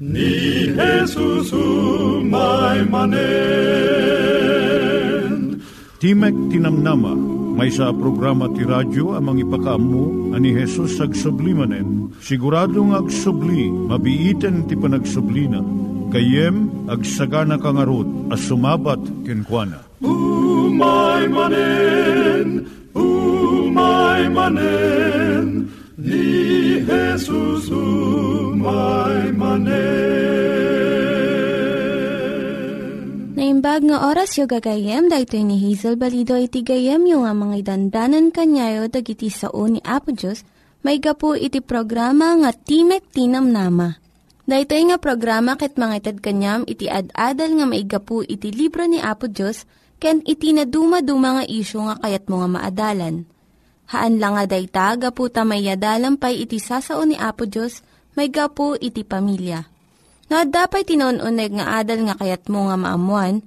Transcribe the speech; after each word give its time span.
ni 0.00 0.68
Jesus 0.76 1.52
umay 1.56 2.84
manen 2.84 3.26
Timek 5.96 6.36
Tinamnama, 6.52 7.16
may 7.56 7.72
sa 7.72 7.88
programa 7.88 8.52
ti 8.52 8.68
radyo 8.68 9.16
amang 9.16 9.40
ipakaamu 9.40 10.36
ani 10.36 10.52
Hesus 10.52 11.00
ag 11.00 11.16
sublimanen. 11.16 12.12
Siguradong 12.20 12.92
ag 12.92 13.08
subli, 13.08 13.72
mabiiten 13.72 14.68
ti 14.68 14.76
panagsublina. 14.76 15.64
Kayem 16.12 16.68
ag 16.92 17.00
sagana 17.00 17.56
kangarot 17.56 18.04
as 18.28 18.44
sumabat 18.44 19.00
kenkwana. 19.24 19.80
Umay 20.04 21.32
manen, 21.32 22.68
umay 22.92 24.28
manen, 24.28 25.72
ni 25.96 26.84
Jesus 26.84 27.72
umay 27.72 29.05
Naimbag 33.76 33.92
nga 33.92 34.08
oras 34.08 34.32
yung 34.40 34.48
gagayem, 34.48 35.04
dahil 35.12 35.44
ni 35.44 35.60
Hazel 35.60 36.00
Balido 36.00 36.32
iti 36.32 36.64
gayem 36.64 37.04
yung 37.12 37.28
nga 37.28 37.36
mga 37.36 37.60
dandanan 37.60 38.32
kanyayo 38.32 38.88
dagiti 38.88 39.28
sao 39.28 39.68
ni 39.68 39.84
Apo 39.84 40.16
Diyos, 40.16 40.48
may 40.80 40.96
gapu 40.96 41.36
iti 41.36 41.60
programa 41.60 42.40
nga 42.40 42.56
Timek 42.56 43.04
Tinam 43.12 43.52
Nama. 43.52 44.00
Dahil 44.48 44.64
nga 44.64 44.96
programa 44.96 45.60
ket 45.60 45.76
mga 45.76 45.92
itad 45.92 46.24
kanyam 46.24 46.64
iti 46.64 46.88
ad-adal 46.88 47.52
nga 47.52 47.66
may 47.68 47.84
gapu 47.84 48.24
iti 48.24 48.48
libro 48.48 48.80
ni 48.88 48.96
Apo 48.96 49.28
Diyos, 49.28 49.68
ken 50.00 50.24
iti 50.24 50.56
na 50.56 50.64
dumaduma 50.64 51.36
nga 51.36 51.44
isyo 51.44 51.84
nga 51.84 52.00
kayat 52.00 52.32
mo 52.32 52.40
nga 52.40 52.48
maadalan. 52.48 53.28
Haan 53.92 54.16
lang 54.16 54.40
nga 54.40 54.56
dayta, 54.56 54.96
gapu 54.96 55.28
tamay 55.28 55.68
pay 56.16 56.48
iti 56.48 56.56
sasao 56.64 57.04
ni 57.04 57.20
Apo 57.20 57.44
Diyos, 57.44 57.84
may 58.16 58.32
gapu 58.32 58.72
iti 58.80 59.04
pamilya 59.04 59.68
No, 60.26 60.42
dapat 60.42 60.90
tinon-uneg 60.90 61.54
nga 61.54 61.78
adal 61.84 62.08
nga 62.08 62.18
kayat 62.18 62.50
mo 62.50 62.66
nga 62.66 62.74
maamuan, 62.74 63.46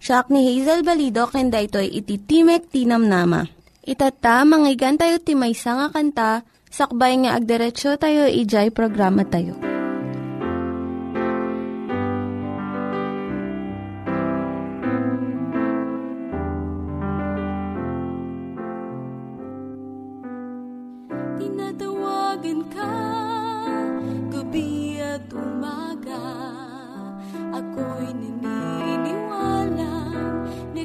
siya 0.00 0.24
ni 0.32 0.48
Hazel 0.48 0.80
Balido 0.80 1.28
ken 1.28 1.52
daytoy 1.52 1.86
iti 1.92 2.16
Timek 2.16 2.72
Tinam 2.72 3.04
Nama. 3.04 3.44
Itata, 3.84 4.44
manggigan 4.48 4.96
tayo 4.96 5.20
timaysa 5.20 5.76
nga 5.76 5.88
kanta, 5.92 6.30
sakbay 6.72 7.20
nga 7.20 7.36
agderetsyo 7.36 8.00
tayo, 8.00 8.24
ijay 8.24 8.72
programa 8.72 9.28
tayo. 9.28 9.56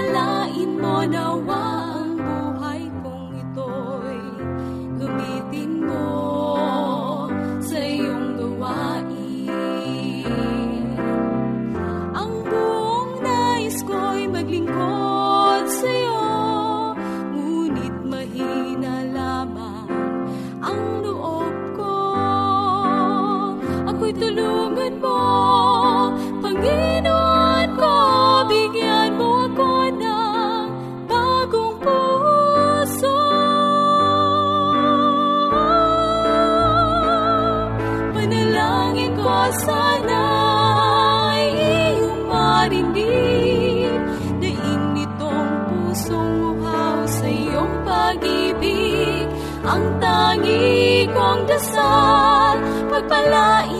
pagpalain 0.00 0.80
mo 0.80 1.04
nawa 1.04 1.79
dasal 51.80 52.58
Pagpalain 52.90 53.79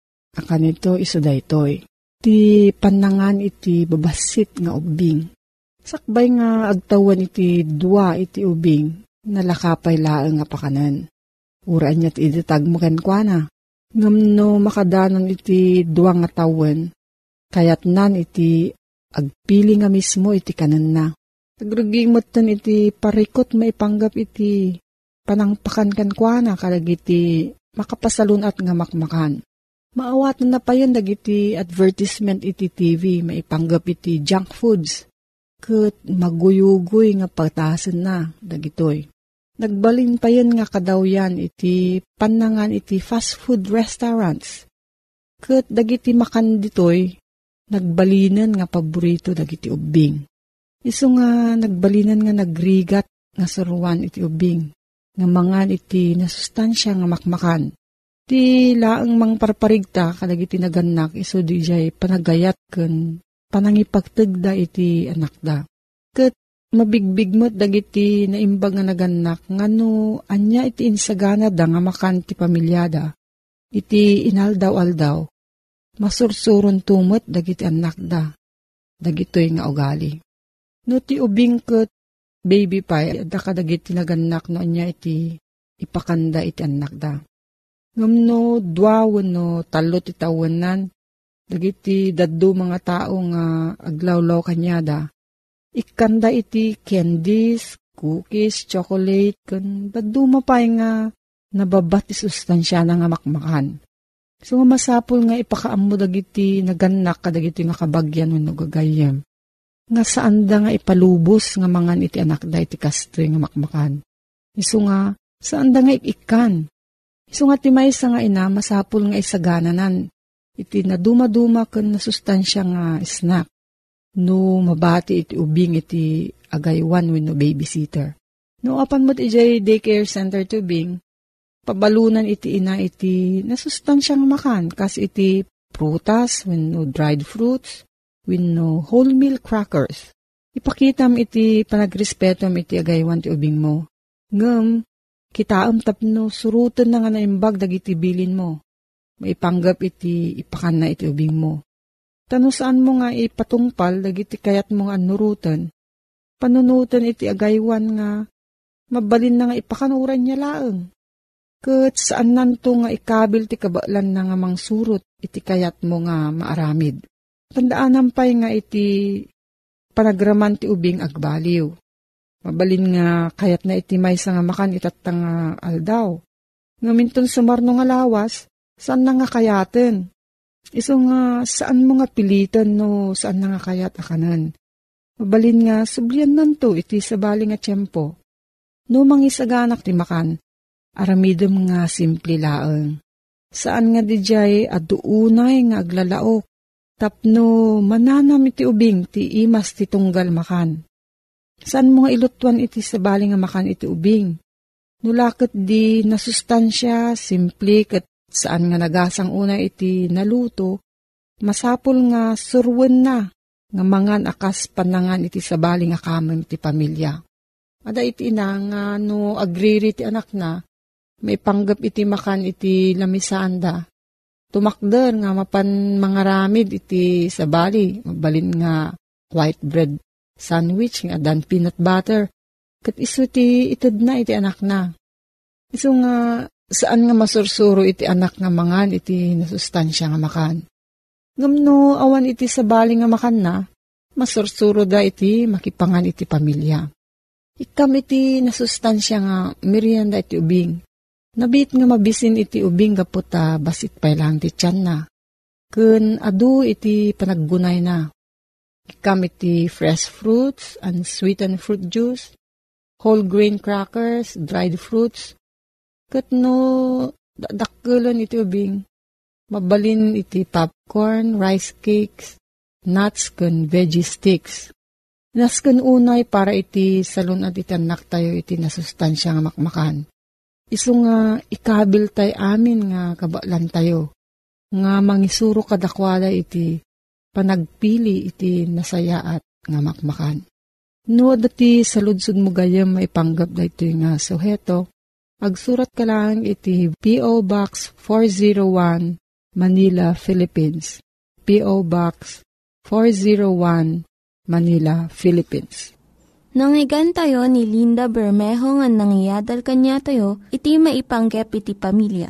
akan 0.35 0.71
ito 0.71 0.95
iso 0.95 1.19
daytoy. 1.19 1.83
Ti 2.21 2.69
panangan 2.77 3.41
iti 3.41 3.83
babasit 3.89 4.61
nga 4.61 4.77
ubing. 4.77 5.25
Sakbay 5.81 6.37
nga 6.37 6.69
agtawan 6.69 7.25
iti 7.25 7.65
dua 7.65 8.13
iti 8.13 8.45
ubing, 8.45 9.01
nalakapay 9.25 9.97
laeng 9.97 10.37
nga 10.37 10.45
pakanan. 10.45 11.09
Uraan 11.65 11.97
niya 11.97 12.13
ti 12.13 12.29
idatag 12.29 12.69
mo 12.69 12.77
kenkwana. 12.77 13.49
Ngam 13.91 14.15
no 14.37 14.61
makadanon 14.61 15.27
iti 15.27 15.83
dua 15.83 16.13
nga 16.15 16.45
tawen, 16.45 16.93
kayat 17.51 17.83
nan 17.89 18.15
iti 18.15 18.71
agpili 19.11 19.75
nga 19.81 19.91
mismo 19.91 20.31
iti 20.31 20.55
kanan 20.55 20.87
na. 20.95 21.05
Nagruging 21.59 22.09
motan 22.09 22.53
iti 22.53 22.89
parikot 22.95 23.53
maipanggap 23.57 24.15
iti 24.15 24.79
panangpakan 25.27 25.89
kan 25.91 26.09
kwa 26.13 26.41
na 26.41 26.53
kalag 26.55 26.87
iti 26.87 27.51
makapasalunat 27.75 28.55
nga 28.57 28.73
makmakan. 28.73 29.43
Maawat 29.91 30.39
na 30.39 30.55
napayan 30.55 30.95
dagiti 30.95 31.51
advertisement 31.51 32.39
iti 32.47 32.71
TV 32.71 33.19
maipanggap 33.27 33.83
iti 33.91 34.23
junk 34.23 34.55
foods. 34.55 35.03
Kat 35.59 35.93
maguyugoy 36.07 37.19
nga 37.19 37.27
pagtasan 37.27 37.99
na 37.99 38.31
dagitoy. 38.39 39.11
Nagbalin 39.59 40.15
pa 40.15 40.31
yan 40.31 40.55
nga 40.55 40.63
kadawyan 40.63 41.35
iti 41.35 41.99
panangan 42.15 42.71
iti 42.71 43.03
fast 43.03 43.35
food 43.35 43.67
restaurants. 43.67 44.63
Kat 45.43 45.67
dagiti 45.67 46.15
makan 46.15 46.63
ditoy, 46.63 47.11
nagbalinan 47.67 48.57
nga 48.57 48.71
paborito 48.71 49.35
dagiti 49.35 49.67
ubing. 49.67 50.23
Iso 50.87 51.11
nga 51.19 51.53
nagbalinan 51.59 52.25
nga 52.25 52.33
nagrigat 52.41 53.05
nga 53.35 53.45
saruan 53.45 54.07
iti 54.07 54.23
ubing. 54.23 54.71
Nga 55.19 55.27
mangan 55.27 55.69
iti 55.69 56.15
nasustansya 56.15 56.95
nga 56.95 57.07
makmakan. 57.11 57.75
Ti 58.31 58.79
laang 58.79 59.19
mang 59.19 59.35
parparigta 59.35 60.15
kadagiti 60.15 60.55
naganak 60.55 61.19
iso 61.19 61.43
di 61.43 61.59
jay 61.59 61.91
panagayat 61.91 62.55
ken 62.71 63.19
panangipagtagda 63.51 64.55
iti 64.55 65.11
anak 65.11 65.35
da. 65.43 65.67
Ket 66.15 66.31
mabigbig 66.71 67.35
mo't 67.35 67.51
dagiti 67.51 68.31
naimbag 68.31 68.79
nga 68.79 68.87
naganak 68.87 69.43
ngano 69.51 70.23
anya 70.31 70.63
iti 70.63 70.87
insagana 70.87 71.51
da 71.51 71.67
nga 71.67 71.83
makan 71.83 72.23
ti 72.23 72.31
pamilyada. 72.31 73.11
Iti 73.67 74.23
inaldaw-aldaw. 74.31 75.27
Masursuron 75.99 76.87
tumot 76.87 77.27
dagiti 77.27 77.67
anak 77.67 77.99
da. 77.99 78.31
Dagitoy 78.95 79.59
nga 79.59 79.67
ugali. 79.67 80.15
No 80.87 81.03
ti 81.03 81.19
ubing 81.19 81.59
ket 81.67 81.91
baby 82.47 82.79
pa, 82.79 83.03
da 83.27 83.43
kadagiti 83.43 83.91
naganak 83.91 84.47
no 84.47 84.63
anya 84.63 84.87
iti 84.87 85.35
ipakanda 85.83 86.39
iti 86.47 86.63
anak 86.63 86.95
da. 86.95 87.19
Ngam 87.91 88.13
no 88.23 88.63
duawon 88.63 89.27
no 89.35 89.45
talo 89.67 89.99
ti 89.99 90.15
tawanan, 90.15 90.87
dagiti 91.43 92.15
daddo 92.15 92.55
mga 92.55 92.79
tao 92.79 93.15
nga 93.31 93.75
aglawlaw 93.75 94.39
kanyada. 94.39 95.11
Ikanda 95.75 96.31
iti 96.31 96.79
candies, 96.79 97.75
cookies, 97.95 98.63
chocolate, 98.67 99.39
kan 99.43 99.91
daddo 99.91 100.23
mapay 100.23 100.71
nga 100.79 101.11
nababat 101.51 102.15
sustansya 102.15 102.87
na 102.87 102.95
nga 102.95 103.11
makmakan. 103.11 103.83
So 104.41 104.57
nga 104.57 104.65
masapol 104.73 105.27
nga 105.27 105.35
ipakaam 105.37 105.91
mo 105.91 105.95
dagiti 105.99 106.63
naganak 106.63 107.21
kadagiti 107.21 107.61
nga 107.67 107.75
kabagyan 107.77 108.33
wenno 108.33 108.55
gagayem. 108.55 109.21
Nga 109.91 110.03
saan 110.07 110.47
da 110.47 110.63
nga 110.63 110.71
ipalubos 110.71 111.59
nga 111.59 111.67
mangan 111.67 112.01
iti 112.01 112.23
anak 112.23 112.47
da 112.47 112.57
iti 112.57 112.79
kastre 112.79 113.27
nga 113.27 113.37
makmakan. 113.37 113.99
Isu 114.55 114.87
nga 114.87 115.13
saan 115.43 115.75
da 115.75 115.83
nga 115.83 115.93
ikan. 115.93 116.71
Isu 117.31 117.47
nga 117.47 117.55
timay 117.55 117.95
sa 117.95 118.11
nga 118.11 118.19
ina 118.19 118.51
masapol 118.51 119.07
nga 119.07 119.17
isagananan. 119.17 120.11
Iti 120.51 120.83
naduma-duma 120.83 121.63
ken 121.63 121.95
nasustansya 121.95 122.61
nga 122.67 122.85
snack. 123.07 123.47
No 124.19 124.59
mabati 124.59 125.23
iti 125.23 125.39
ubing 125.39 125.79
iti 125.79 126.27
agaywan 126.51 127.07
wenno 127.07 127.31
babysitter. 127.31 128.19
No 128.67 128.83
apan 128.83 129.07
mo 129.07 129.15
iti 129.15 129.63
daycare 129.63 130.03
center 130.03 130.43
tubing, 130.43 130.99
pabalunan 131.63 132.27
iti 132.27 132.59
ina 132.59 132.75
iti 132.75 133.39
nasustansyang 133.47 134.27
makan 134.27 134.67
kas 134.67 134.99
iti 134.99 135.47
prutas 135.71 136.43
wenno 136.43 136.83
dried 136.83 137.23
fruits 137.23 137.87
wenno 138.27 138.83
wholemeal 138.83 139.39
crackers. 139.39 140.11
Ipakitam 140.51 141.15
iti 141.15 141.63
panagrespetom 141.63 142.51
iti 142.59 142.75
agaywan 142.75 143.23
ti 143.23 143.31
ubing 143.31 143.55
mo. 143.55 143.87
Ngem, 144.35 144.83
kitaam 145.31 145.79
tapno 145.79 146.27
surutan 146.27 146.91
na 146.91 146.97
nga 147.01 147.09
naimbag 147.11 147.55
dagiti 147.57 147.95
bilin 147.95 148.35
mo. 148.35 148.59
Maipanggap 149.23 149.79
iti 149.81 150.35
ipakan 150.43 150.75
na 150.83 150.87
iti 150.91 151.07
ubing 151.07 151.35
mo. 151.35 151.63
Tano 152.27 152.47
saan 152.47 152.79
mo 152.83 152.99
nga 152.99 153.11
ipatungpal 153.11 154.03
dagiti 154.03 154.39
kayat 154.39 154.71
mo 154.71 154.87
nga 154.91 154.99
nurutan. 154.99 155.71
Panunutan 156.39 157.05
iti 157.07 157.27
agaywan 157.27 157.85
nga 157.95 158.09
mabalin 158.91 159.35
na 159.35 159.43
nga 159.51 159.55
ipakanuran 159.59 160.19
niya 160.19 160.37
laeng. 160.39 160.91
Kat 161.61 161.93
saan 161.93 162.33
nanto 162.33 162.73
nga 162.81 162.89
ikabil 162.89 163.45
ti 163.45 163.55
kabalan 163.55 164.07
na 164.09 164.21
nga 164.25 164.35
mangsurot 164.39 165.05
iti 165.21 165.39
kayat 165.39 165.85
mo 165.85 166.01
nga 166.01 166.33
maaramid. 166.33 167.05
Tandaan 167.51 167.93
nampay 167.93 168.31
nga 168.41 168.49
iti 168.49 169.21
panagraman 169.93 170.57
ti 170.57 170.65
ubing 170.65 171.03
agbaliw. 171.03 171.69
Mabalin 172.41 172.97
nga 172.97 173.29
kayat 173.37 173.69
na 173.69 173.77
iti 173.77 174.01
may 174.01 174.17
nga 174.17 174.41
makan 174.41 174.73
itatang 174.73 175.19
nga 175.21 175.35
aldaw. 175.61 176.17
Nga 176.81 176.91
minton 176.97 177.27
sumarno 177.29 177.77
nga 177.77 177.85
lawas, 177.85 178.49
saan 178.73 179.05
na 179.05 179.13
nga 179.13 179.29
kayaten? 179.29 180.09
Iso 180.73 180.97
nga 181.05 181.45
saan 181.45 181.85
mo 181.85 182.01
nga 182.01 182.09
pilitan 182.09 182.73
no 182.73 183.13
saan 183.13 183.41
na 183.41 183.53
nga 183.53 183.61
kayat 183.69 183.93
akanan. 184.01 184.57
Mabalin 185.21 185.69
nga 185.69 185.77
sublian 185.85 186.33
nanto 186.33 186.73
iti 186.73 186.97
sabali 186.97 187.45
nga 187.45 187.61
tiyempo. 187.61 188.17
No 188.89 189.05
mangisaganak 189.05 189.85
ti 189.85 189.93
makan, 189.93 190.41
aramidom 190.97 191.69
nga 191.69 191.85
simple 191.85 192.41
laeng. 192.41 192.97
Saan 193.53 193.93
nga 193.93 194.01
dijay 194.01 194.65
aduunay 194.65 195.61
nga 195.69 195.85
aglalaok, 195.85 196.41
tapno 196.97 197.77
mananam 197.85 198.41
iti 198.49 198.65
ubing 198.65 199.05
ti 199.05 199.45
imas 199.45 199.77
ti 199.77 199.85
tunggal 199.85 200.33
makan. 200.33 200.81
Saan 201.61 201.93
mo 201.93 202.05
nga 202.05 202.11
ilutuan 202.13 202.57
iti 202.57 202.81
sabali 202.81 203.29
nga 203.29 203.37
makan 203.37 203.69
iti 203.69 203.85
ubing? 203.85 204.33
Nulakot 205.05 205.53
di 205.53 206.01
nasustansya, 206.05 207.13
simple 207.17 207.85
kat 207.85 208.05
saan 208.29 208.69
nga 208.69 208.77
nagasang 208.81 209.29
una 209.29 209.57
iti 209.57 210.09
naluto, 210.09 210.81
masapol 211.41 211.97
nga 212.13 212.33
surwen 212.37 213.05
na, 213.05 213.29
nga 213.71 213.83
mangan 213.85 214.29
akas 214.29 214.69
panangan 214.73 215.25
iti 215.25 215.41
sabali 215.41 215.89
nga 215.89 216.01
kamem 216.01 216.45
iti 216.45 216.57
pamilya. 216.57 217.13
Ada 217.81 218.01
iti 218.05 218.29
ina 218.29 218.57
nga 218.61 218.83
no 219.01 219.41
agriri 219.41 219.93
ti 219.93 220.05
anak 220.05 220.37
na, 220.37 220.61
may 221.25 221.37
panggap 221.37 221.81
iti 221.81 222.05
makan 222.05 222.45
iti 222.45 222.93
lamisanda. 222.93 223.85
Tumakder 224.51 225.17
nga 225.17 225.33
mapan 225.33 225.97
mga 225.97 226.21
ramid 226.21 226.67
iti 226.73 227.29
sabali, 227.29 228.01
mabalin 228.05 228.49
nga 228.57 228.73
white 229.33 229.61
bread 229.63 229.97
sandwich 230.41 231.05
nga 231.05 231.21
dan 231.21 231.45
peanut 231.45 231.77
butter. 231.77 232.33
Kat 232.81 232.97
iso 232.97 233.29
ti 233.29 233.69
itad 233.69 233.93
na 234.01 234.17
iti 234.17 234.33
anak 234.33 234.65
na. 234.65 234.89
Iso 235.69 235.93
nga 235.93 236.49
saan 236.65 237.05
nga 237.05 237.13
masursuro 237.13 237.85
iti 237.85 238.09
anak 238.09 238.41
nga 238.41 238.49
mangan 238.49 238.89
iti 238.97 239.37
nasustansya 239.37 240.09
nga 240.09 240.19
makan. 240.19 240.65
Ngamno 241.37 242.01
awan 242.01 242.25
iti 242.25 242.49
sabali 242.49 242.97
nga 242.97 243.07
makan 243.07 243.37
na, 243.39 243.55
masursuro 244.17 244.83
da 244.83 244.99
iti 245.05 245.45
makipangan 245.45 246.09
iti 246.09 246.25
pamilya. 246.25 246.89
Ikam 247.61 247.91
iti 247.93 248.41
nasustansya 248.41 249.17
nga 249.21 249.37
merienda 249.67 250.17
iti 250.17 250.41
ubing. 250.41 250.81
Nabit 251.37 251.71
nga 251.77 251.85
mabisin 251.87 252.35
iti 252.35 252.59
ubing 252.59 252.97
kaputa 252.97 253.55
basit 253.61 253.95
pa 253.95 254.11
lang 254.11 254.41
ti 254.41 254.51
tiyan 254.51 254.77
na. 254.83 254.97
Kun 255.71 256.19
adu 256.19 256.67
iti 256.67 257.15
panaggunay 257.15 257.79
na. 257.79 258.11
Ikam 258.89 259.27
iti 259.27 259.69
fresh 259.69 260.09
fruits 260.09 260.77
and 260.81 261.05
sweetened 261.05 261.61
fruit 261.61 261.89
juice 261.89 262.33
whole 263.01 263.25
grain 263.25 263.57
crackers, 263.57 264.37
dried 264.37 264.77
fruits. 264.77 265.33
Kat 266.05 266.29
no, 266.29 267.09
dakkelan 267.33 268.21
iti 268.21 268.37
ubing. 268.37 268.85
Mabalin 269.51 270.15
iti 270.15 270.45
popcorn, 270.45 271.41
rice 271.41 271.75
cakes, 271.81 272.37
nuts 272.87 273.33
kun 273.33 273.67
veggie 273.67 274.05
sticks. 274.05 274.69
Nas 275.35 275.59
kun 275.63 275.81
unay 275.81 276.27
para 276.27 276.53
iti 276.53 277.01
salon 277.03 277.47
at 277.47 277.55
itanak 277.55 278.05
tayo 278.07 278.35
iti 278.35 278.59
nasustansya 278.59 279.35
nga 279.35 279.43
makmakan. 279.51 280.05
Iso 280.71 280.91
nga 281.03 281.39
ikabil 281.39 282.11
tay 282.11 282.31
amin 282.35 282.91
nga 282.91 283.03
kabalan 283.15 283.67
tayo. 283.71 284.11
Nga 284.71 284.93
mangisuro 285.03 285.67
kadakwala 285.67 286.31
iti 286.31 286.79
panagpili 287.31 288.27
iti 288.27 288.67
nasaya 288.67 289.23
at 289.23 289.43
nga 289.65 289.79
makmakan. 289.79 290.43
No, 291.09 291.33
dati 291.33 291.81
sa 291.81 291.97
ludsud 291.97 292.37
mo 292.37 292.53
gayam 292.53 292.93
maipanggap 292.99 293.49
da 293.49 293.65
ito 293.65 293.89
nga 293.97 294.21
suheto. 294.21 294.91
Agsurat 295.41 295.89
ka 295.89 296.05
lang 296.05 296.45
iti 296.45 296.93
P.O. 296.93 297.41
Box 297.41 297.97
401 297.97 299.17
Manila, 299.57 300.13
Philippines. 300.13 301.01
P.O. 301.41 301.81
Box 301.81 302.45
401 302.85 304.05
Manila, 304.45 305.09
Philippines. 305.09 305.97
Nangyigan 306.51 307.15
tayo 307.15 307.47
ni 307.47 307.63
Linda 307.65 308.11
Bermejo 308.11 308.77
nga 308.77 308.87
nangyadal 308.91 309.63
kanya 309.65 310.03
tayo, 310.03 310.43
iti 310.51 310.77
maipanggep 310.77 311.47
iti 311.57 311.73
pamilya. 311.73 312.29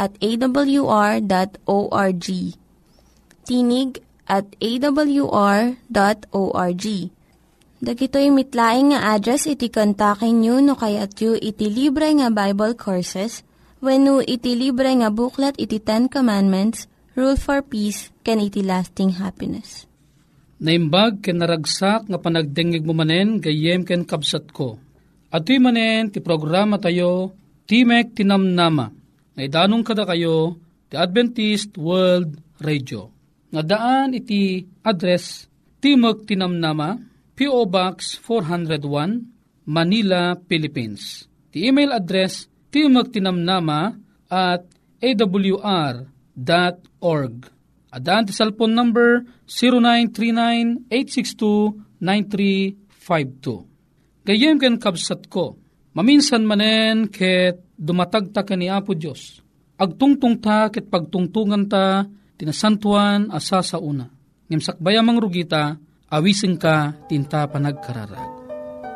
at 0.00 0.16
awr.org. 0.24 1.26
Tinig 3.44 4.00
at 4.24 4.46
awr.org 4.56 5.74
Dagitoy 7.80 8.28
mitlaing 8.28 8.92
nga 8.92 9.16
address 9.16 9.48
iti 9.48 9.72
kontakin 9.72 10.44
nyo 10.44 10.60
no 10.60 10.76
kayat 10.76 11.16
yu 11.16 11.32
iti 11.32 11.72
libre 11.72 12.12
nga 12.12 12.28
Bible 12.28 12.76
Courses 12.76 13.40
when 13.80 14.04
no 14.04 14.20
iti 14.20 14.52
libre 14.52 14.92
nga 15.00 15.08
buklat 15.08 15.56
iti 15.56 15.80
Ten 15.80 16.12
Commandments, 16.12 16.84
Rule 17.16 17.40
for 17.40 17.64
Peace, 17.64 18.12
can 18.20 18.36
iti 18.36 18.60
lasting 18.60 19.16
happiness. 19.16 19.88
Naimbag 20.60 21.24
ken 21.24 21.40
naragsak 21.40 22.04
nga 22.04 22.20
panagdengeg 22.20 22.84
mo 22.84 22.92
manen 22.92 23.40
gayem 23.40 23.88
ken 23.88 24.04
kabsat 24.04 24.52
ko. 24.52 24.76
Atoy 25.32 25.56
manen 25.56 26.12
ti 26.12 26.20
programa 26.20 26.76
tayo 26.76 27.32
Timek 27.64 28.12
Tinamnama. 28.12 28.99
Nga 29.40 29.48
idanong 29.48 29.88
kada 29.88 30.04
kayo 30.04 30.60
ti 30.92 31.00
Adventist 31.00 31.72
World 31.80 32.36
Radio. 32.60 33.08
Nga 33.48 33.64
daan 33.64 34.12
iti 34.12 34.68
address 34.84 35.48
Timok 35.80 36.28
Tinamnama 36.28 37.00
P.O. 37.40 37.64
Box 37.64 38.20
401, 38.20 39.64
Manila, 39.64 40.36
Philippines. 40.44 41.24
The 41.56 41.72
email 41.72 41.96
address 41.96 42.52
timagtinamnama 42.68 43.96
at 44.28 44.68
awr.org. 45.00 46.04
Adaan 47.96 48.28
ti 48.28 48.36
cellphone 48.36 48.76
number 48.76 49.24
0939-862-9352. 51.96 54.28
Gayem 54.28 54.60
ken 54.60 54.76
kabsat 54.76 55.32
ko, 55.32 55.56
maminsan 55.96 56.44
manen 56.44 57.08
ket 57.08 57.69
dumatagta 57.80 58.44
ka 58.44 58.52
ni 58.60 58.68
Apo 58.68 58.92
Diyos. 58.92 59.40
Agtungtung 59.80 60.36
ta 60.44 60.68
ket 60.68 60.92
pagtungtungan 60.92 61.64
ta 61.64 62.04
tinasantuan 62.36 63.32
asa 63.32 63.64
sa 63.64 63.80
una. 63.80 64.04
Ngimsakbaya 64.52 65.00
mang 65.00 65.16
rugita, 65.16 65.80
awising 66.12 66.60
ka 66.60 66.92
tinta 67.08 67.48
panagkararag. 67.48 68.28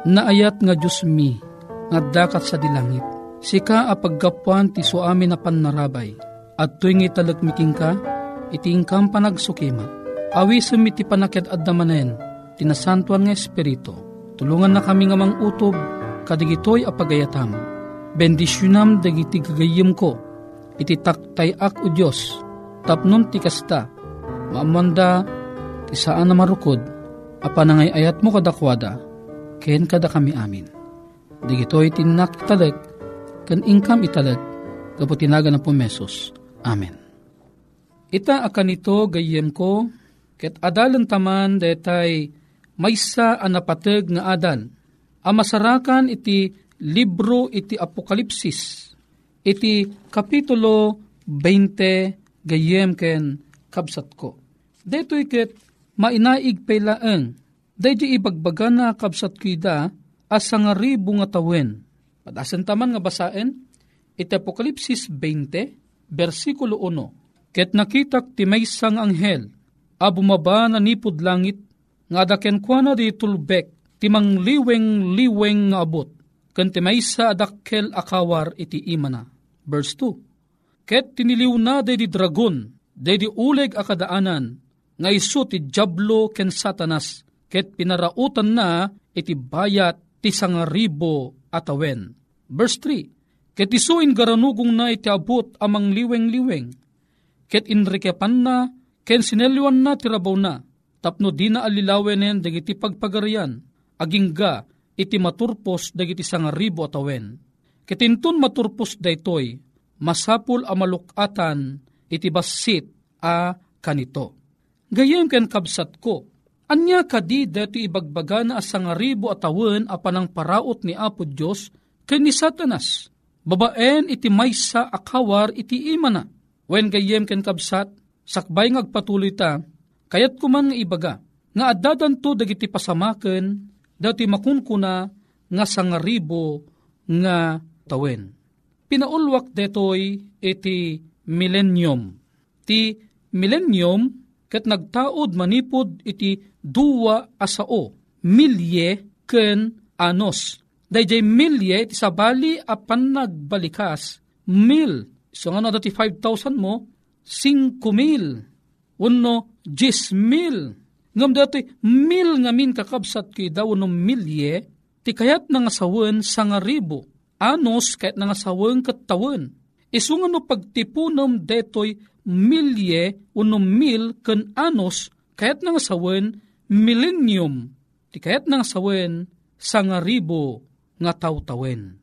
Naayat 0.05 0.61
nga 0.61 0.77
Diyos 0.77 1.01
mi, 1.09 1.41
nga 1.89 2.01
dakat 2.13 2.45
sa 2.45 2.61
dilangit, 2.61 3.01
sika 3.41 3.89
apaggapuan 3.89 4.77
ti 4.77 4.85
so 4.85 5.01
amin 5.01 5.33
na 5.33 5.39
panarabay, 5.41 6.13
at 6.61 6.77
tuwing 6.77 7.09
italagmiking 7.09 7.73
ka, 7.73 7.97
itingkam 8.53 9.09
panagsukimat. 9.09 9.89
Awisem 10.37 10.85
mi 10.85 10.93
ti 10.93 11.07
panaked 11.07 11.49
addamanen, 11.49 12.19
tinasantuan 12.61 13.25
nga 13.25 13.33
Espiritu, 13.33 13.97
tulungan 14.37 14.77
na 14.77 14.85
kami 14.85 15.09
nga 15.09 15.17
mang 15.17 15.41
utob, 15.41 15.73
kadigitoy 16.29 16.85
apagayatam. 16.85 17.74
Bendisyunam 18.15 19.03
dagiti 19.03 19.43
gagayim 19.43 19.91
ko, 19.99 20.15
iti 20.79 20.95
taktay 20.95 21.51
ak 21.59 21.83
o 21.83 21.91
Diyos, 21.91 22.39
tapnon 22.87 23.27
ti 23.27 23.43
kasta, 23.43 23.91
maamanda, 24.55 25.27
ti 25.91 25.99
saan 25.99 26.31
na 26.31 26.35
marukod, 26.39 26.79
apanangay 27.43 27.91
ayat 27.91 28.23
mo 28.23 28.31
kadakwada, 28.31 29.03
ken 29.59 29.91
kada 29.91 30.07
kami 30.07 30.31
amin. 30.31 30.71
Digito'y 31.43 31.91
tinak 31.91 32.39
italag, 32.39 32.79
ken 33.51 33.67
ingkam 33.67 34.07
italag, 34.07 34.39
kaputinaga 34.95 35.51
na 35.51 35.59
po 35.59 35.75
mesos. 35.75 36.31
Amen. 36.63 36.95
Ita 38.15 38.47
akan 38.47 38.69
ito 38.71 39.11
gayem 39.11 39.51
ko, 39.51 39.91
ket 40.39 40.63
adalan 40.63 41.11
taman 41.11 41.59
detay 41.59 42.31
maysa 42.79 43.43
anapateg 43.43 44.07
nga 44.15 44.39
adal. 44.39 44.71
Amasarakan 45.25 46.15
iti 46.15 46.53
libro 46.85 47.49
iti 47.49 47.81
Apokalipsis, 47.81 48.93
iti 49.41 49.89
kapitulo 50.13 51.01
20 51.25 52.45
gayem 52.45 52.93
ken 52.93 53.41
kabsat 53.73 54.13
ko. 54.13 54.37
Deto'y 54.85 55.25
ket 55.25 55.57
mainaig 55.97 56.61
pailaan, 56.69 57.33
daydi 57.73 58.13
ibagbaga 58.21 58.69
na 58.69 58.93
kabsat 58.93 59.41
kuida 59.41 59.89
asa 60.29 60.57
nga 60.61 60.77
nga 60.77 61.29
tawen. 61.33 61.81
Padasan 62.25 62.65
taman 62.69 62.93
nga 62.93 63.01
basaen, 63.01 63.65
iti 64.17 64.33
Apokalipsis 64.37 65.09
20, 65.09 66.13
versikulo 66.13 66.81
1. 66.81 67.53
Ket 67.53 67.73
nakitak 67.73 68.37
ti 68.37 68.45
maysang 68.45 69.01
anghel, 69.01 69.53
a 70.01 70.09
bumaba 70.09 70.69
na 70.69 70.81
nipod 70.81 71.21
langit, 71.21 71.61
nga 72.09 72.25
daken 72.29 72.61
kwa 72.61 72.81
na 72.81 72.93
di 72.97 73.13
tulbek, 73.13 73.97
ti 74.01 74.09
mangliweng-liweng 74.09 75.73
nga 75.73 75.85
abot, 75.85 76.09
ken 76.55 76.71
ti 76.71 76.79
maysa 76.79 77.35
adakkel 77.35 77.91
akawar 77.91 78.55
iti 78.55 78.79
imana. 78.95 79.27
Verse 79.67 79.99
2. 79.99 80.87
Ket 80.87 81.19
tiniliw 81.19 81.53
na 81.59 81.83
di 81.83 82.07
dragon, 82.07 82.71
di 82.95 83.27
uleg 83.27 83.75
akadaanan, 83.75 84.45
nga 84.95 85.11
isu 85.11 85.51
ti 85.51 85.59
Diablo 85.67 86.31
ken 86.31 86.55
Satanas, 86.55 87.27
ket 87.51 87.75
pinarautan 87.75 88.55
na 88.55 88.87
iti 89.11 89.35
bayat 89.35 89.99
ti 90.23 90.31
sangaribo 90.31 91.35
atawen. 91.51 92.15
Verse 92.47 92.79
3, 92.79 93.55
Ket 93.55 93.71
isuin 93.71 94.15
garanugong 94.15 94.75
na 94.75 94.91
iti 94.91 95.07
abot 95.07 95.55
amang 95.63 95.95
liweng-liweng, 95.95 96.75
ket 97.47 97.71
inrikepan 97.71 98.43
na, 98.43 98.67
ken 99.07 99.23
sinelyuan 99.23 99.79
na 99.79 99.95
ti 99.95 100.11
rabaw 100.11 100.35
na, 100.35 100.59
tapno 100.99 101.31
di 101.31 101.55
na 101.55 101.63
alilawen 101.63 102.43
dagiti 102.43 102.75
pagpagarian, 102.75 103.63
agingga 103.95 104.67
iti 104.95 105.19
maturpos 105.19 105.95
dagiti 105.95 106.23
sangaribo 106.23 106.87
atawen. 106.87 107.39
Ket 107.85 108.01
intun 108.01 108.41
maturpos 108.41 108.97
daytoy, 108.97 109.59
masapul 110.01 110.65
a 110.65 110.73
malukatan 110.73 111.79
iti 112.09 112.33
basit 112.33 112.89
a 113.21 113.53
kanito 113.85 114.45
Gayem 114.95 115.27
ken 115.27 115.51
kabsat 115.51 115.99
ko, 115.99 116.31
anya 116.71 117.03
kadi 117.03 117.51
dati 117.51 117.83
ibagbaga 117.83 118.47
na 118.47 118.63
asangaribo 118.63 119.27
at 119.35 119.43
awen 119.43 119.91
a 119.91 119.99
panang 119.99 120.31
paraot 120.31 120.87
ni 120.87 120.95
Apo 120.95 121.27
Diyos 121.27 121.75
ken 122.07 122.23
ni 122.23 122.31
Satanas. 122.31 123.11
Babaen 123.43 124.07
iti 124.07 124.31
maysa 124.31 124.87
akawar 124.87 125.51
iti 125.53 125.93
imana. 125.93 126.25
Wen 126.71 126.89
gayem 126.89 127.27
ken 127.27 127.43
kabsat, 127.43 127.91
sakbay 128.25 128.71
ngagpatuloy 128.71 129.35
ta, 129.35 129.61
kayat 130.09 130.39
kuman 130.41 130.71
nga 130.71 130.77
ibaga, 130.79 131.13
nga 131.53 131.75
addadan 131.75 132.23
to 132.23 132.33
dagiti 132.39 132.71
pasamaken, 132.71 133.74
dati 133.99 134.25
makunkuna 134.27 135.09
nga 135.51 135.65
sangaribo 135.65 136.65
nga 137.09 137.61
tawen. 137.87 138.33
Pinaulwak 138.89 139.53
detoy 139.53 140.21
iti 140.41 141.01
millennium. 141.29 142.15
Ti 142.65 142.97
millennium 143.35 144.13
ket 144.49 144.69
nagtaod 144.71 145.35
manipod 145.35 146.01
iti 146.07 146.39
duwa 146.63 147.27
asao, 147.41 147.93
milye 148.23 149.03
ken 149.27 149.75
anos. 149.99 150.63
Dayjay 150.89 151.25
milye 151.25 151.89
iti 151.89 151.95
sabali 151.97 152.61
apan 152.63 153.11
nagbalikas, 153.11 154.23
mil. 154.47 155.11
So 155.35 155.51
nga 155.51 155.75
dati 155.75 155.91
5,000 155.91 156.55
mo, 156.55 156.87
5 157.27 157.83
mil. 157.91 158.39
Uno, 159.03 159.35
10 159.67 160.15
mil. 160.15 160.84
Ngam 161.15 161.31
dati, 161.31 161.63
mil 161.87 162.43
nga 162.43 162.51
min 162.51 162.75
kakabsat 162.75 163.31
ki 163.31 163.55
daw 163.55 163.71
no 163.79 163.87
milye, 163.87 164.67
ti 165.07 165.11
kayat 165.15 165.47
nga 165.47 165.71
sawen 165.71 166.27
sa 166.27 166.43
nga 166.43 166.59
ribo. 166.59 167.07
Anos 167.39 167.95
kayat 167.95 168.19
nga 168.19 168.35
sawen 168.35 168.83
katawan. 168.83 169.55
Isu 169.95 170.19
nga 170.19 170.29
no 170.29 170.43
pagtipunom 170.43 171.39
detoy 171.47 171.95
milye 172.27 173.31
uno 173.37 173.63
mil 173.63 174.19
ken 174.25 174.51
anos 174.59 175.13
kayat 175.39 175.63
nga 175.63 175.79
sawen 175.79 176.41
millennium. 176.67 177.71
Ti 178.11 178.19
kayat 178.19 178.51
nga 178.51 178.67
sawen 178.67 179.31
sa 179.55 179.87
nga 179.87 180.03
ribo 180.03 180.67
nga 180.99 181.15
tawtawen. 181.15 182.01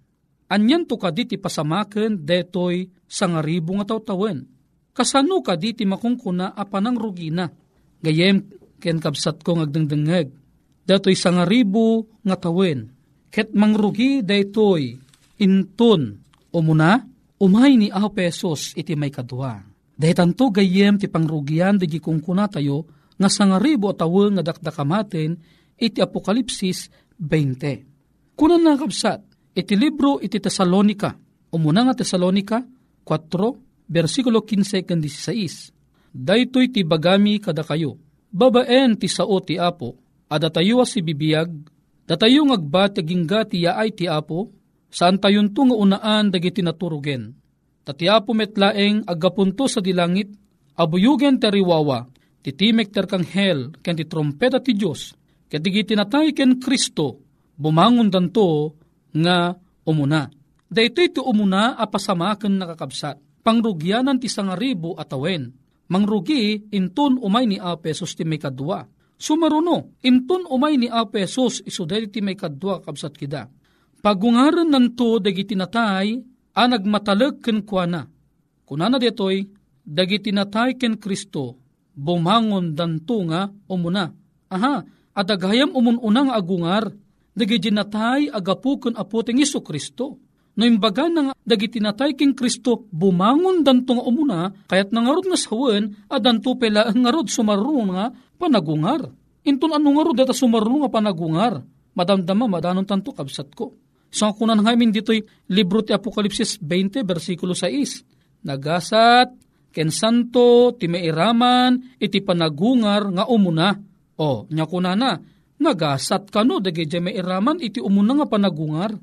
Anyan 0.52 0.84
to 0.88 0.96
kaditi 0.96 1.36
pasamaken 1.36 2.24
detoy 2.24 2.92
sa 3.08 3.28
nga 3.28 3.44
ribo 3.44 3.76
nga 3.76 3.96
tawtawen. 3.96 4.48
Kasano 4.92 5.40
kaditi 5.44 5.88
makungkuna 5.88 6.52
apanang 6.56 7.00
rugina. 7.00 7.48
Gayem 8.04 8.61
ken 8.82 8.98
kabsat 8.98 9.46
ko 9.46 9.62
ngagdengdengeg. 9.62 10.34
Detoy 10.90 11.14
sa 11.14 11.30
nga 11.30 11.46
tawen. 12.36 12.90
Ket 13.30 13.54
mangrugi 13.54 14.26
detoy 14.26 14.98
inton 15.38 16.20
umuna 16.52 17.06
umay 17.38 17.78
ni 17.78 17.88
aho 17.94 18.10
pesos 18.10 18.74
iti 18.74 18.98
may 18.98 19.14
kadwa. 19.14 19.62
Dahitanto 19.96 20.50
gayem 20.50 20.98
ti 20.98 21.06
pangrugian 21.06 21.78
di 21.78 21.86
kungkuna 22.02 22.50
tayo 22.50 22.90
nga 23.22 23.30
sa 23.30 23.46
nga 23.46 23.62
ribo 23.62 23.94
tawen 23.94 24.36
nga 24.36 24.44
dakdakamaten 24.44 25.38
iti 25.78 26.02
Apokalipsis 26.02 26.90
20. 27.22 28.38
Kunan 28.38 28.62
na 28.66 28.74
kapsat, 28.74 29.22
iti 29.54 29.78
libro 29.78 30.18
iti 30.18 30.42
Tesalonika, 30.42 31.14
umuna 31.54 31.86
nga 31.86 32.02
Tesalonika 32.02 32.66
4, 33.06 33.90
versikulo 33.90 34.42
15 34.42 34.86
kan 34.86 34.98
16. 34.98 35.70
Daytoy 36.12 36.74
ti 36.74 36.82
bagami 36.82 37.38
kada 37.38 37.62
kayo, 37.62 37.98
babaen 38.32 38.96
ti 38.96 39.12
sao 39.12 39.38
ti 39.44 39.60
apo, 39.60 40.00
adatayo 40.32 40.82
si 40.88 41.04
bibiyag, 41.04 41.52
datayo 42.08 42.48
ngagbat 42.48 43.04
agingga 43.04 43.46
ti 43.46 43.68
yaay 43.68 43.92
ti 43.92 44.08
apo, 44.08 44.50
saan 44.88 45.20
tayon 45.20 45.52
to 45.52 45.68
nga 45.68 45.76
unaan 45.76 46.32
dagiti 46.32 46.64
naturugen. 46.64 47.36
Tati 47.84 48.08
apo 48.08 48.32
metlaeng 48.32 49.04
agapunto 49.06 49.68
sa 49.68 49.84
dilangit, 49.84 50.32
abuyugen 50.80 51.38
teriwawa, 51.38 52.08
titimek 52.42 52.90
ter 52.90 53.06
kang 53.06 53.26
hel, 53.28 53.76
ken 53.84 54.00
ti 54.00 54.08
trompeta 54.08 54.64
ti 54.64 54.74
Diyos, 54.74 55.14
ket 55.52 55.62
digiti 55.62 55.94
natay 55.94 56.32
ken 56.32 56.58
Kristo, 56.58 57.20
bumangon 57.60 58.10
danto 58.10 58.80
nga 59.12 59.54
umuna. 59.84 60.32
Daytoy 60.72 61.12
ti 61.12 61.20
umuna 61.20 61.76
apasamaken 61.76 62.56
nakakabsat. 62.56 63.20
Pangrugyanan 63.42 64.22
ti 64.22 64.32
sangaribo 64.32 64.96
atawen. 64.96 65.52
Mangrugi 65.92 66.72
inton 66.72 67.20
umay 67.20 67.44
ni 67.44 67.60
a 67.60 67.76
pesos 67.76 68.16
ti 68.16 68.24
may 68.24 68.40
kadwa. 68.40 68.88
Sumaruno, 69.20 70.00
inton 70.08 70.48
umay 70.48 70.80
ni 70.80 70.88
a 70.88 71.04
pesos 71.04 71.60
iso 71.68 71.84
ti 71.84 72.24
may 72.24 72.40
kadwa 72.40 72.80
kabsat 72.80 73.20
kida. 73.20 73.52
Pagungaran 74.00 74.72
nanto 74.72 75.20
dagiti 75.20 75.54
natay 75.54 76.16
a 76.56 76.64
nagmatalag 76.64 77.44
ken 77.44 77.68
kuana. 77.68 78.08
Kunana 78.64 78.98
detoy, 78.98 79.44
dagiti 79.84 80.32
natay 80.32 80.80
ken 80.80 80.96
Kristo, 80.96 81.60
bumangon 81.92 82.72
danto 82.72 83.20
nga 83.28 83.52
umuna. 83.68 84.08
Aha, 84.48 84.82
adagayam 85.12 85.76
umununang 85.76 86.32
agungar, 86.32 86.88
dagiti 87.36 87.68
natay 87.68 88.32
agapukon 88.32 88.96
apoteng 88.96 89.44
Iso 89.44 89.60
Kristo. 89.60 90.18
No 90.62 90.70
imbaga 90.70 91.10
nga 91.10 91.34
dagiti 91.42 91.82
natay 91.82 92.14
king 92.14 92.38
Kristo 92.38 92.86
bumangon 92.94 93.66
danto 93.66 93.98
nga 93.98 94.06
umuna 94.06 94.54
kayat 94.70 94.94
nangarod 94.94 95.26
nga 95.26 95.34
sawen 95.34 96.06
a 96.06 96.22
danto 96.22 96.54
pela 96.54 96.86
ngarod 96.94 97.34
sumarungon 97.34 97.98
nga 97.98 98.14
panagungar. 98.38 99.10
Inton 99.42 99.74
ano 99.74 99.90
nga 99.90 100.06
rod 100.06 100.18
data 100.22 100.38
sumarungon 100.38 100.86
nga 100.86 100.94
panagungar. 100.94 101.66
Madamdama 101.98 102.46
madanon 102.46 102.86
tanto 102.86 103.10
kabsat 103.10 103.58
ko. 103.58 103.74
So 104.14 104.30
kunan 104.38 104.62
nga 104.62 104.78
min 104.78 104.94
dito'y 104.94 105.50
libro 105.50 105.82
ti 105.82 105.98
Apokalipsis 105.98 106.62
20 106.62 107.10
versikulo 107.10 107.58
6. 107.58 108.46
Nagasat 108.46 109.34
ken 109.74 109.90
santo 109.90 110.78
ti 110.78 110.86
mairaman 110.86 111.98
iti 111.98 112.22
panagungar 112.22 113.10
nga 113.10 113.26
umuna. 113.26 113.74
O, 114.22 114.46
nya 114.54 114.70
kunana, 114.70 115.18
nagasat 115.58 116.30
ka 116.30 116.46
no, 116.46 116.62
dagi 116.62 116.86
may 117.02 117.18
iraman, 117.18 117.58
iti 117.58 117.82
umuna 117.82 118.22
nga 118.22 118.30
panagungar. 118.30 118.94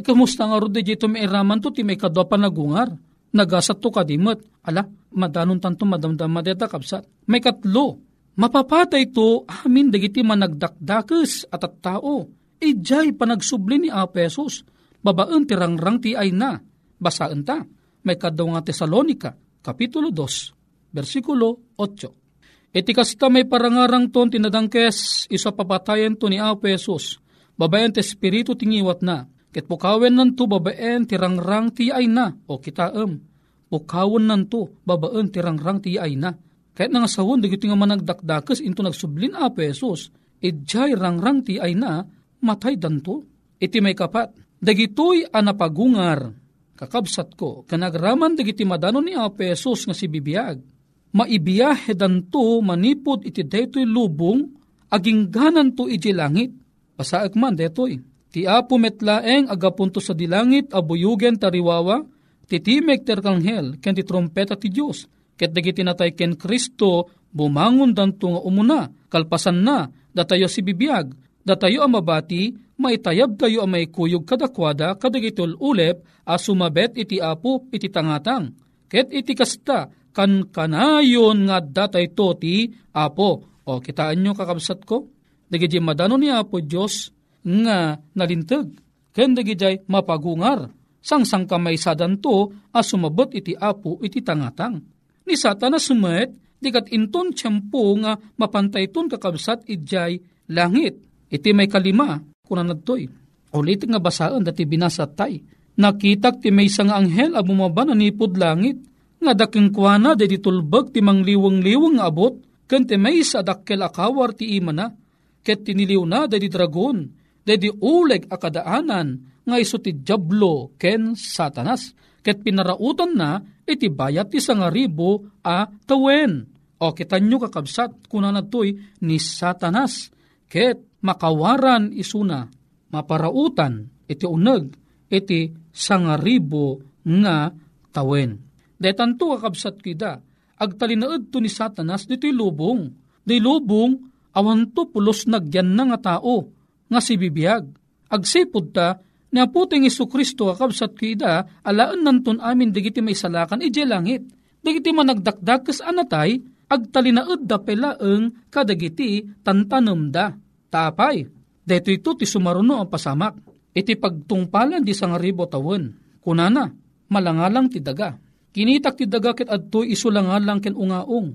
Kamusta 0.00 0.48
nga 0.48 0.56
ro 0.56 0.72
dagi 0.72 0.96
ito 0.96 1.04
may 1.04 1.28
iraman 1.28 1.60
to, 1.60 1.68
ti 1.68 1.84
may 1.84 2.00
kadwa 2.00 2.24
panagungar. 2.24 2.88
Nagasat 3.36 3.76
to 3.84 3.92
kadimot. 3.92 4.40
Ala, 4.64 4.88
madanon 5.12 5.60
tanto 5.60 5.84
madamdama 5.84 6.40
deta 6.40 6.64
kapsat. 6.64 7.04
May 7.28 7.44
katlo, 7.44 8.00
mapapatay 8.40 9.12
to 9.12 9.44
amin 9.44 9.92
dagiti 9.92 10.24
managdakdakes 10.24 11.52
at 11.52 11.60
at 11.60 11.74
tao. 11.84 12.32
Ijay 12.62 13.12
panagsubli 13.12 13.84
ni 13.84 13.88
Apesos. 13.92 14.64
Babaan 15.02 15.44
ti 15.44 15.58
rangrang 15.58 15.98
ti 15.98 16.14
ay 16.14 16.30
na. 16.30 16.56
Basaan 16.96 17.42
ta. 17.42 17.60
May 18.02 18.18
kadaw 18.18 18.54
nga 18.54 18.62
Tesalonika, 18.66 19.30
Kapitulo 19.62 20.10
2, 20.10 20.94
versikulo 20.94 21.74
8. 21.78 22.74
Iti 22.74 22.90
kasta 22.90 23.30
may 23.30 23.46
parangarang 23.46 24.10
ton 24.10 24.26
tinadangkes, 24.26 25.28
isa 25.30 25.54
papatayan 25.54 26.18
to 26.18 26.26
ni 26.26 26.42
Apesos. 26.42 27.22
Babayan 27.54 27.94
ti 27.94 28.02
espiritu 28.02 28.58
tingiwat 28.58 29.04
na. 29.06 29.28
Ket 29.52 29.68
pukawen 29.68 30.16
nanto 30.16 30.48
babaen 30.48 31.04
ti 31.04 31.14
rangrang 31.20 31.70
ti 31.76 31.92
ay 31.92 32.08
na, 32.08 32.32
o 32.48 32.56
kitaem. 32.56 33.20
Pukawen 33.68 34.24
nanto 34.24 34.80
babaen 34.82 35.28
ti 35.28 35.38
rangrang 35.44 35.78
ti 35.84 36.00
ay 36.00 36.16
na. 36.16 36.32
Kahit 36.72 36.88
nga 36.88 37.04
sawon, 37.04 37.44
dagiti 37.44 37.68
nga 37.68 37.76
managdakdakes 37.76 38.64
into 38.64 38.80
nagsublin 38.80 39.36
Apesos, 39.36 40.08
idjay 40.40 40.96
rangrang 40.96 41.44
ti 41.44 41.60
ay 41.60 41.76
na, 41.76 42.00
matay 42.40 42.80
danto. 42.80 43.28
Iti 43.60 43.78
may 43.84 43.92
kapat, 43.92 44.32
dagitoy 44.56 45.28
anapagungar, 45.28 46.32
kakabsat 46.74 47.36
ko, 47.36 47.68
kanagraman 47.68 48.32
dagiti 48.32 48.64
madano 48.64 49.04
ni 49.04 49.12
Apesos 49.12 49.84
nga 49.84 49.92
si 49.92 50.08
bibiyag 50.08 50.72
maibiyahe 51.12 51.92
danto 51.92 52.58
manipod 52.64 53.22
iti 53.28 53.44
detoy 53.44 53.84
lubong, 53.84 54.48
aging 54.88 55.28
ganan 55.28 55.76
to 55.76 55.86
iti 55.86 56.10
langit. 56.12 56.52
Pasaak 56.96 57.36
man 57.36 57.56
detoy. 57.56 57.96
Ti 58.32 58.48
apo 58.48 58.80
metlaeng 58.80 59.52
agapunto 59.52 60.00
sa 60.00 60.16
dilangit 60.16 60.72
abuyugen 60.72 61.36
tariwawa, 61.36 62.00
titimek 62.48 63.04
terkanghel 63.04 63.76
ken 63.76 63.92
ti 63.92 64.00
trompeta 64.08 64.56
ti 64.56 64.72
Diyos. 64.72 65.04
Ket 65.36 65.52
dagiti 65.52 65.84
natay 65.84 66.16
ken 66.16 66.40
Kristo 66.40 67.12
bumangon 67.28 67.92
danto 67.92 68.32
nga 68.32 68.40
umuna, 68.40 68.88
kalpasan 69.12 69.60
na, 69.60 69.84
datayo 70.16 70.48
si 70.48 70.64
bibiyag, 70.64 71.12
datayo 71.44 71.84
ang 71.84 71.92
mabati, 71.92 72.56
maitayab 72.80 73.36
tayo 73.36 73.68
ang 73.68 73.76
may 73.76 73.92
kuyog 73.92 74.24
kadakwada 74.24 74.96
kadagitol 74.96 75.56
ulep 75.60 76.00
a 76.24 76.40
sumabet 76.40 76.96
iti 76.96 77.20
apo 77.20 77.68
iti 77.68 77.92
tangatang. 77.92 78.56
Ket 78.88 79.12
iti 79.12 79.36
kasta, 79.36 79.92
kan 80.12 80.48
kanayon 80.48 81.48
nga 81.48 81.60
datay 81.60 82.12
to 82.16 82.32
ti 82.36 82.68
apo. 82.96 83.60
O 83.62 83.78
kitaan 83.80 84.24
nyo 84.24 84.32
kakabsat 84.32 84.88
ko, 84.88 85.08
dagiti 85.52 85.80
madano 85.84 86.16
ni 86.16 86.32
apo 86.32 86.60
Diyos 86.64 87.12
nga 87.42 87.98
nalintag. 88.14 88.70
Ken 89.12 89.36
dagiti 89.36 89.84
mapagungar, 89.90 90.72
sang 91.02 91.28
sang 91.28 91.44
kamay 91.44 91.76
sadan 91.76 92.16
to 92.22 92.48
as 92.72 92.88
sumabot 92.88 93.28
iti 93.34 93.52
apo 93.52 94.00
iti 94.00 94.24
tangatang. 94.24 94.80
Ni 95.28 95.34
satan 95.36 95.76
na 95.76 95.80
sumet, 95.82 96.32
dikat 96.62 96.88
inton 96.94 97.34
tiyempo 97.34 97.98
nga 98.00 98.16
mapantay 98.38 98.88
ton 98.88 99.10
kakabsat 99.10 99.68
idjay 99.68 100.16
langit. 100.48 100.96
Iti 101.28 101.50
may 101.52 101.68
kalima, 101.68 102.22
kunan 102.46 102.72
nadtoy. 102.72 103.04
Ulit 103.52 103.84
nga 103.84 104.00
basaan 104.00 104.46
dati 104.46 104.64
binasat 104.64 105.12
tay. 105.12 105.42
Nakitak 105.76 106.40
ti 106.40 106.48
may 106.48 106.68
nga 106.68 106.96
anghel 106.96 107.36
a 107.36 107.40
bumaba 107.44 107.84
na 107.84 107.96
nipod 107.96 108.36
langit 108.36 108.80
nga 109.22 109.32
daking 109.38 109.70
kuana 109.70 110.18
de 110.18 110.26
ditulbag 110.26 110.90
ti 110.90 110.98
mangliwang-liwang 110.98 112.02
abot, 112.02 112.42
ken 112.66 112.82
ti 112.82 112.98
may 112.98 113.22
sa 113.22 113.40
dakkel 113.40 113.80
akawar 113.86 114.34
ti 114.34 114.58
imana, 114.58 114.90
ket 115.46 115.62
tiniliw 115.62 116.02
na 116.02 116.26
de 116.26 116.42
di 116.42 116.50
dragon, 116.50 117.06
de 117.42 117.54
di 117.58 117.70
uleg 117.70 118.30
akadaanan, 118.30 119.32
nga 119.42 119.56
iso 119.58 119.78
ti 119.82 119.98
Diablo 119.98 120.74
ken 120.78 121.18
Satanas. 121.18 121.94
Ket 122.22 122.46
pinarautan 122.46 123.18
na 123.18 123.42
iti 123.66 123.90
bayat 123.90 124.30
ti 124.30 124.38
sangaribo 124.38 125.42
a 125.42 125.66
tawen. 125.66 126.46
O 126.82 126.94
kita 126.94 127.18
nyo 127.18 127.42
kakabsat 127.42 128.06
kuna 128.06 128.30
na 128.30 128.42
ni 129.02 129.18
Satanas. 129.18 130.14
Ket 130.46 131.02
makawaran 131.02 131.90
isuna 131.90 132.46
maparautan 132.94 133.90
iti 134.06 134.22
uneg 134.22 134.70
iti 135.10 135.50
sangaribo 135.74 136.78
nga 137.02 137.50
tawen. 137.90 138.38
Detanto 138.78 139.34
kakabsat 139.34 139.82
kida 139.82 140.22
agtalinaed 140.62 141.34
to 141.34 141.42
ni 141.42 141.50
Satanas 141.50 142.06
dito'y 142.06 142.30
lubong. 142.30 142.86
Di 143.22 143.42
lubong 143.42 143.98
awan 144.38 144.70
to 144.70 144.86
pulos 144.90 145.26
nagyan 145.26 145.74
na 145.74 145.90
nga 145.90 146.18
tao 146.18 146.61
nga 146.92 147.00
si 147.00 147.16
bibiyag. 147.16 147.64
Agsipod 148.12 148.76
ta 148.76 149.00
ni 149.32 149.40
aputing 149.40 149.88
Isu 149.88 150.04
Kristo 150.06 150.52
akabsat 150.52 150.92
kida 150.92 151.64
alaan 151.64 152.04
nanton 152.04 152.38
amin 152.44 152.68
digiti 152.68 153.00
may 153.00 153.16
salakan 153.16 153.64
ije 153.64 153.88
langit. 153.88 154.28
Digiti 154.60 154.92
managdakdak 154.92 155.72
kas 155.72 155.80
anatay 155.80 156.38
agtalinaed 156.68 157.48
da 157.48 157.58
pelaeng 157.58 158.48
kadagiti 158.52 159.24
tantanem 159.40 160.12
da. 160.12 160.36
Tapay, 160.72 161.28
deto 161.64 161.92
ito 161.92 162.16
ti 162.16 162.24
sumaruno 162.24 162.80
ang 162.80 162.88
pasamak. 162.88 163.36
Iti 163.72 163.96
pagtungpalan 163.96 164.84
di 164.84 164.92
sangaribo 164.92 165.48
tawon. 165.48 165.92
Kunana, 166.20 166.68
malangalang 167.12 167.68
ti 167.68 167.80
daga. 167.80 168.16
Kinitak 168.52 169.00
ti 169.00 169.04
daga 169.08 169.32
ket 169.32 169.48
adto 169.48 169.80
isulangalang 169.84 170.60
ken 170.60 170.76
ungaong. 170.76 171.28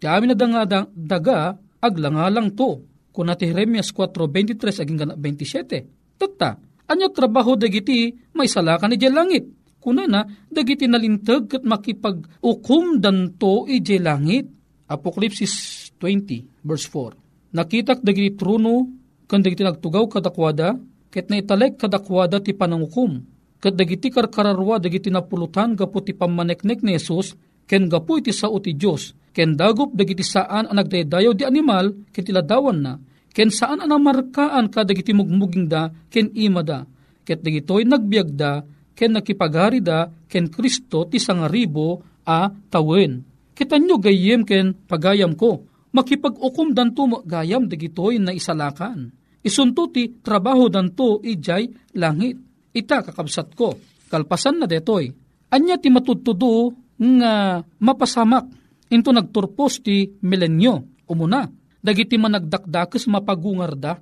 Ti 0.00 0.04
amin 0.08 0.36
na 0.36 0.64
daga 0.84 1.56
aglangalang 1.80 2.52
to. 2.52 2.84
Kuna 3.18 3.34
ti 3.34 3.50
Jeremias 3.50 3.90
4.23 3.90 4.78
aging 4.78 4.98
27. 5.18 6.22
Tata, 6.22 6.54
anyo 6.86 7.10
trabaho 7.10 7.58
dagiti 7.58 8.14
may 8.38 8.46
salakan 8.46 8.94
ije 8.94 9.10
langit. 9.10 9.42
Kuna 9.82 10.06
na, 10.06 10.22
dagiti 10.46 10.86
nalintag 10.86 11.50
kat 11.50 11.66
makipag-ukum 11.66 13.02
danto 13.02 13.66
ije 13.66 13.98
langit. 13.98 14.46
Apokalipsis 14.86 15.50
20 15.98 16.62
verse 16.62 16.86
4. 16.86 17.58
Nakitak 17.58 18.06
dagiti 18.06 18.38
truno 18.38 18.86
kan 19.26 19.42
dagiti 19.42 19.66
nagtugaw 19.66 20.06
kadakwada 20.06 20.78
ket 21.10 21.26
na 21.26 21.42
italek 21.42 21.74
kadakwada 21.74 22.38
ti 22.38 22.54
panangukum. 22.54 23.18
Kat 23.58 23.74
dagiti 23.74 24.14
karkararwa 24.14 24.78
dagiti 24.78 25.10
napulutan 25.10 25.74
gapu 25.74 26.06
ti 26.06 26.14
pamaneknek 26.14 26.86
ni 26.86 26.94
Jesus 26.94 27.34
ken 27.66 27.90
gapu 27.90 28.22
iti 28.22 28.30
sao 28.30 28.62
ti 28.62 28.78
Diyos 28.78 29.10
ken 29.34 29.58
dagup 29.58 29.90
dagiti 29.90 30.22
saan 30.22 30.70
ang 30.70 30.78
nagdaydayaw 30.78 31.34
di 31.34 31.42
animal 31.42 32.06
ken 32.14 32.22
tiladawan 32.22 32.78
na 32.78 32.94
ken 33.38 33.54
saan 33.54 33.78
ang 33.78 34.02
markaan 34.02 34.66
ka 34.66 34.82
dagiti 34.82 35.14
mugmuging 35.14 35.70
da 35.70 35.94
ken 36.10 36.34
ima 36.34 36.66
da? 36.66 36.82
Ket 37.22 37.38
dagitoy 37.38 37.86
nagbiag 37.86 38.34
da 38.34 38.66
ken 38.98 39.14
nakipagari 39.14 39.78
da 39.78 40.10
ken 40.26 40.50
Kristo 40.50 41.06
ti 41.06 41.22
sangaribo 41.22 42.02
a 42.26 42.50
tawen. 42.50 43.22
Kitan 43.54 43.86
nyo 43.86 44.02
gayem 44.02 44.42
ken 44.42 44.74
pagayam 44.74 45.38
ko 45.38 45.62
makipag-ukom 45.94 46.74
danto 46.74 47.06
gayam 47.22 47.70
dagitoy 47.70 48.18
na 48.18 48.34
isalakan 48.34 49.14
isunto 49.46 49.86
ti 49.86 50.18
trabaho 50.18 50.66
danto 50.66 51.22
ijay 51.22 51.94
langit. 51.94 52.42
Ita 52.74 53.06
kakabsat 53.06 53.54
ko 53.54 53.78
kalpasan 54.10 54.58
na 54.58 54.66
detoy. 54.66 55.14
Anya 55.54 55.78
ti 55.78 55.94
matutudo 55.94 56.74
nga 56.98 57.62
mapasamak. 57.62 58.50
Into 58.90 59.14
nagturpos 59.14 59.84
ti 59.84 60.10
milenyo 60.26 61.06
umuna 61.06 61.57
dagiti 61.82 62.18
managdakdakes 62.18 63.06
mapagungarda. 63.06 63.98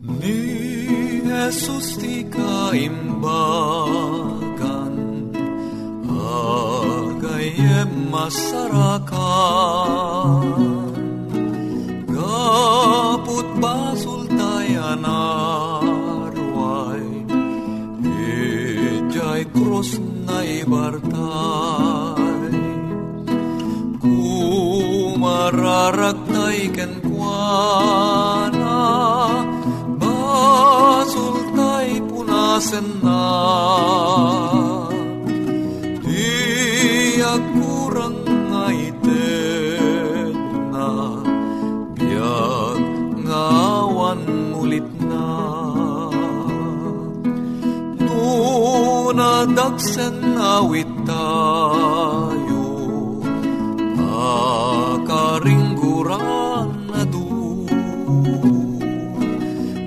Ni 0.00 0.40
Jesus 1.28 2.00
ti 2.00 2.24
kaimbagan, 2.32 3.36
agayem 6.08 8.08
masarakan, 8.08 9.12
Kaput 12.08 13.48
basul 13.60 14.24
tayan 14.32 15.04
na 20.84 20.92
ibartay 20.92 22.60
Kumararagtay 24.04 26.68
ken 26.76 27.00
kuana 27.00 28.76
Basul 29.96 31.40
tay 31.56 32.04
punasen 32.04 33.00
na. 33.00 33.24
Di 36.04 37.16
kurang 37.56 38.20
ngaitet 38.52 40.36
na 40.68 41.16
ngawan 43.24 44.20
mulit 44.52 44.84
na. 45.08 45.32
Nunadagsen 48.04 50.23
awit 50.44 50.90
tayo 51.08 52.64
Akaringguran 55.24 56.68
na 56.92 57.00
du 57.08 57.64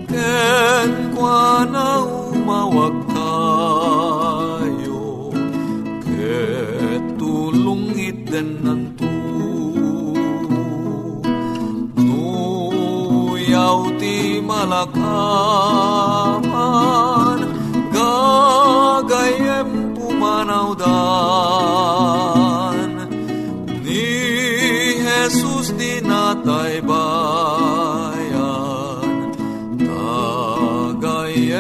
Ken 0.10 1.14
kwa 1.14 1.62
na 1.70 2.02
umawag 2.34 2.98
tayo 3.14 5.02
Ket 6.02 7.06
tulong 7.22 7.94
iten 7.94 8.66
nantu 8.66 9.14
Nuyaw 12.02 13.94
ti 14.02 14.42
malakaman 14.42 15.77